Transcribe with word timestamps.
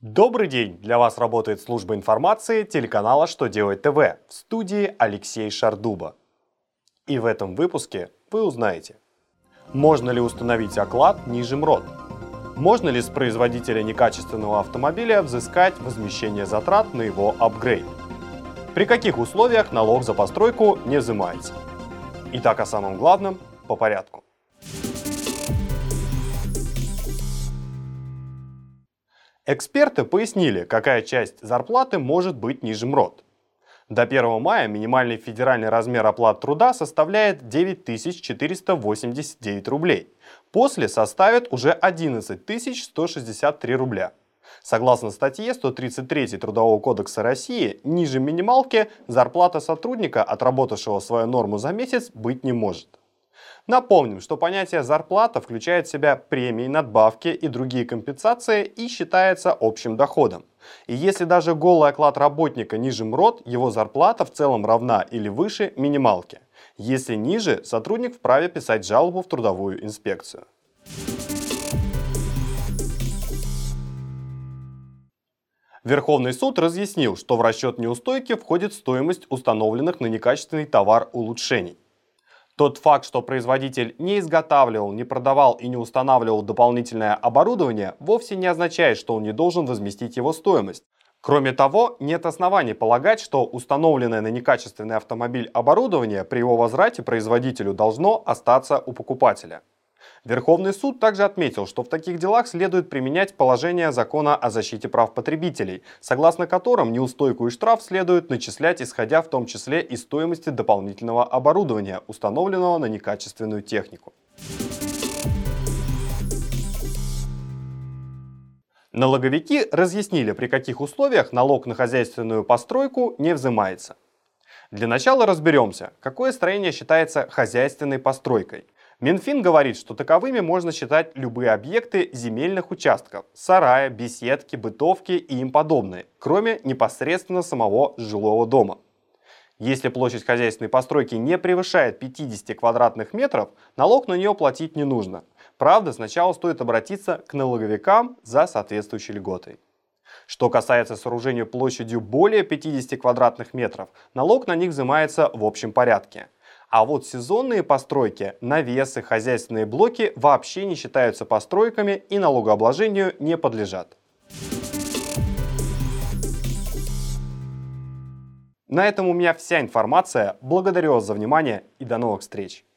Добрый 0.00 0.46
день! 0.46 0.78
Для 0.78 0.96
вас 0.96 1.18
работает 1.18 1.60
служба 1.60 1.96
информации 1.96 2.62
телеканала 2.62 3.26
«Что 3.26 3.48
делать 3.48 3.82
ТВ» 3.82 3.96
в 3.96 4.32
студии 4.32 4.94
Алексей 4.96 5.50
Шардуба. 5.50 6.14
И 7.08 7.18
в 7.18 7.26
этом 7.26 7.56
выпуске 7.56 8.12
вы 8.30 8.44
узнаете, 8.44 8.94
можно 9.72 10.10
ли 10.10 10.20
установить 10.20 10.78
оклад 10.78 11.26
ниже 11.26 11.56
МРОД, 11.56 11.82
можно 12.54 12.90
ли 12.90 13.02
с 13.02 13.08
производителя 13.08 13.82
некачественного 13.82 14.60
автомобиля 14.60 15.20
взыскать 15.20 15.76
возмещение 15.80 16.46
затрат 16.46 16.94
на 16.94 17.02
его 17.02 17.34
апгрейд, 17.40 17.86
при 18.76 18.84
каких 18.84 19.18
условиях 19.18 19.72
налог 19.72 20.04
за 20.04 20.14
постройку 20.14 20.78
не 20.86 20.98
взимается. 20.98 21.54
Итак, 22.34 22.60
о 22.60 22.66
самом 22.66 22.98
главном 22.98 23.36
по 23.66 23.74
порядку. 23.74 24.22
Эксперты 29.50 30.04
пояснили, 30.04 30.64
какая 30.64 31.00
часть 31.00 31.40
зарплаты 31.40 31.98
может 31.98 32.36
быть 32.36 32.62
ниже 32.62 32.86
МРОД. 32.86 33.24
До 33.88 34.02
1 34.02 34.42
мая 34.42 34.68
минимальный 34.68 35.16
федеральный 35.16 35.70
размер 35.70 36.04
оплат 36.04 36.40
труда 36.40 36.74
составляет 36.74 37.48
9489 37.48 39.68
рублей. 39.68 40.12
После 40.52 40.86
составит 40.86 41.50
уже 41.50 41.70
11163 41.70 43.74
рубля. 43.74 44.12
Согласно 44.62 45.10
статье 45.10 45.54
133 45.54 46.36
Трудового 46.36 46.78
кодекса 46.78 47.22
России, 47.22 47.80
ниже 47.84 48.20
минималки 48.20 48.90
зарплата 49.06 49.60
сотрудника, 49.60 50.22
отработавшего 50.22 51.00
свою 51.00 51.26
норму 51.26 51.56
за 51.56 51.72
месяц, 51.72 52.10
быть 52.12 52.44
не 52.44 52.52
может. 52.52 52.97
Напомним, 53.66 54.20
что 54.20 54.36
понятие 54.36 54.82
зарплата 54.82 55.40
включает 55.40 55.86
в 55.86 55.90
себя 55.90 56.16
премии, 56.16 56.66
надбавки 56.66 57.28
и 57.28 57.48
другие 57.48 57.84
компенсации 57.84 58.64
и 58.64 58.88
считается 58.88 59.56
общим 59.58 59.96
доходом. 59.96 60.44
И 60.86 60.94
если 60.94 61.24
даже 61.24 61.54
голый 61.54 61.90
оклад 61.90 62.16
работника 62.16 62.78
ниже 62.78 63.04
МРОД, 63.04 63.42
его 63.46 63.70
зарплата 63.70 64.24
в 64.24 64.32
целом 64.32 64.64
равна 64.64 65.02
или 65.02 65.28
выше 65.28 65.72
минималке. 65.76 66.40
Если 66.76 67.14
ниже, 67.14 67.62
сотрудник 67.64 68.16
вправе 68.16 68.48
писать 68.48 68.86
жалобу 68.86 69.22
в 69.22 69.28
трудовую 69.28 69.84
инспекцию. 69.84 70.46
Верховный 75.84 76.34
суд 76.34 76.58
разъяснил, 76.58 77.16
что 77.16 77.36
в 77.36 77.42
расчет 77.42 77.78
неустойки 77.78 78.34
входит 78.34 78.74
стоимость 78.74 79.26
установленных 79.30 80.00
на 80.00 80.06
некачественный 80.06 80.66
товар 80.66 81.08
улучшений. 81.12 81.78
Тот 82.58 82.76
факт, 82.78 83.04
что 83.04 83.22
производитель 83.22 83.94
не 84.00 84.18
изготавливал, 84.18 84.90
не 84.90 85.04
продавал 85.04 85.52
и 85.54 85.68
не 85.68 85.76
устанавливал 85.76 86.42
дополнительное 86.42 87.14
оборудование, 87.14 87.94
вовсе 88.00 88.34
не 88.34 88.48
означает, 88.48 88.98
что 88.98 89.14
он 89.14 89.22
не 89.22 89.32
должен 89.32 89.64
возместить 89.64 90.16
его 90.16 90.32
стоимость. 90.32 90.82
Кроме 91.20 91.52
того, 91.52 91.96
нет 92.00 92.26
оснований 92.26 92.74
полагать, 92.74 93.20
что 93.20 93.44
установленное 93.44 94.22
на 94.22 94.32
некачественный 94.32 94.96
автомобиль 94.96 95.48
оборудование 95.54 96.24
при 96.24 96.40
его 96.40 96.56
возврате 96.56 97.04
производителю 97.04 97.74
должно 97.74 98.24
остаться 98.26 98.82
у 98.84 98.92
покупателя. 98.92 99.62
Верховный 100.24 100.72
суд 100.72 101.00
также 101.00 101.24
отметил, 101.24 101.66
что 101.66 101.82
в 101.82 101.88
таких 101.88 102.18
делах 102.18 102.46
следует 102.46 102.90
применять 102.90 103.34
положение 103.34 103.92
закона 103.92 104.36
о 104.36 104.50
защите 104.50 104.88
прав 104.88 105.14
потребителей, 105.14 105.82
согласно 106.00 106.46
которым 106.46 106.92
неустойку 106.92 107.46
и 107.46 107.50
штраф 107.50 107.82
следует 107.82 108.30
начислять, 108.30 108.82
исходя 108.82 109.22
в 109.22 109.28
том 109.28 109.46
числе 109.46 109.80
из 109.80 110.02
стоимости 110.02 110.50
дополнительного 110.50 111.24
оборудования, 111.24 112.02
установленного 112.06 112.78
на 112.78 112.86
некачественную 112.86 113.62
технику. 113.62 114.12
Налоговики 118.92 119.66
разъяснили, 119.70 120.32
при 120.32 120.48
каких 120.48 120.80
условиях 120.80 121.32
налог 121.32 121.66
на 121.66 121.74
хозяйственную 121.74 122.42
постройку 122.42 123.14
не 123.18 123.34
взимается. 123.34 123.96
Для 124.70 124.86
начала 124.86 125.24
разберемся, 125.24 125.92
какое 126.00 126.32
строение 126.32 126.72
считается 126.72 127.28
хозяйственной 127.30 127.98
постройкой– 127.98 128.64
Минфин 129.00 129.42
говорит, 129.42 129.76
что 129.76 129.94
таковыми 129.94 130.40
можно 130.40 130.72
считать 130.72 131.12
любые 131.14 131.52
объекты 131.52 132.10
земельных 132.12 132.72
участков, 132.72 133.26
сарая, 133.32 133.90
беседки, 133.90 134.56
бытовки 134.56 135.12
и 135.12 135.36
им 135.36 135.52
подобные, 135.52 136.06
кроме 136.18 136.60
непосредственно 136.64 137.42
самого 137.42 137.94
жилого 137.96 138.44
дома. 138.44 138.78
Если 139.60 139.88
площадь 139.88 140.24
хозяйственной 140.24 140.68
постройки 140.68 141.14
не 141.14 141.38
превышает 141.38 142.00
50 142.00 142.58
квадратных 142.58 143.12
метров, 143.12 143.50
налог 143.76 144.08
на 144.08 144.14
нее 144.14 144.34
платить 144.34 144.74
не 144.74 144.82
нужно. 144.82 145.22
Правда, 145.58 145.92
сначала 145.92 146.32
стоит 146.32 146.60
обратиться 146.60 147.22
к 147.28 147.34
налоговикам 147.34 148.16
за 148.24 148.48
соответствующей 148.48 149.12
льготой. 149.12 149.60
Что 150.26 150.50
касается 150.50 150.96
сооружений 150.96 151.44
площадью 151.44 152.00
более 152.00 152.42
50 152.42 153.00
квадратных 153.00 153.54
метров, 153.54 153.90
налог 154.14 154.48
на 154.48 154.56
них 154.56 154.70
взимается 154.70 155.30
в 155.32 155.44
общем 155.44 155.72
порядке– 155.72 156.30
а 156.70 156.84
вот 156.84 157.06
сезонные 157.06 157.62
постройки, 157.62 158.34
навесы, 158.40 159.02
хозяйственные 159.02 159.66
блоки 159.66 160.12
вообще 160.16 160.66
не 160.66 160.74
считаются 160.74 161.24
постройками 161.24 162.02
и 162.10 162.18
налогообложению 162.18 163.14
не 163.18 163.36
подлежат. 163.38 163.96
На 168.68 168.86
этом 168.86 169.08
у 169.08 169.14
меня 169.14 169.32
вся 169.32 169.60
информация. 169.60 170.36
Благодарю 170.42 170.92
вас 170.92 171.04
за 171.04 171.14
внимание 171.14 171.64
и 171.78 171.86
до 171.86 171.96
новых 171.96 172.20
встреч. 172.20 172.67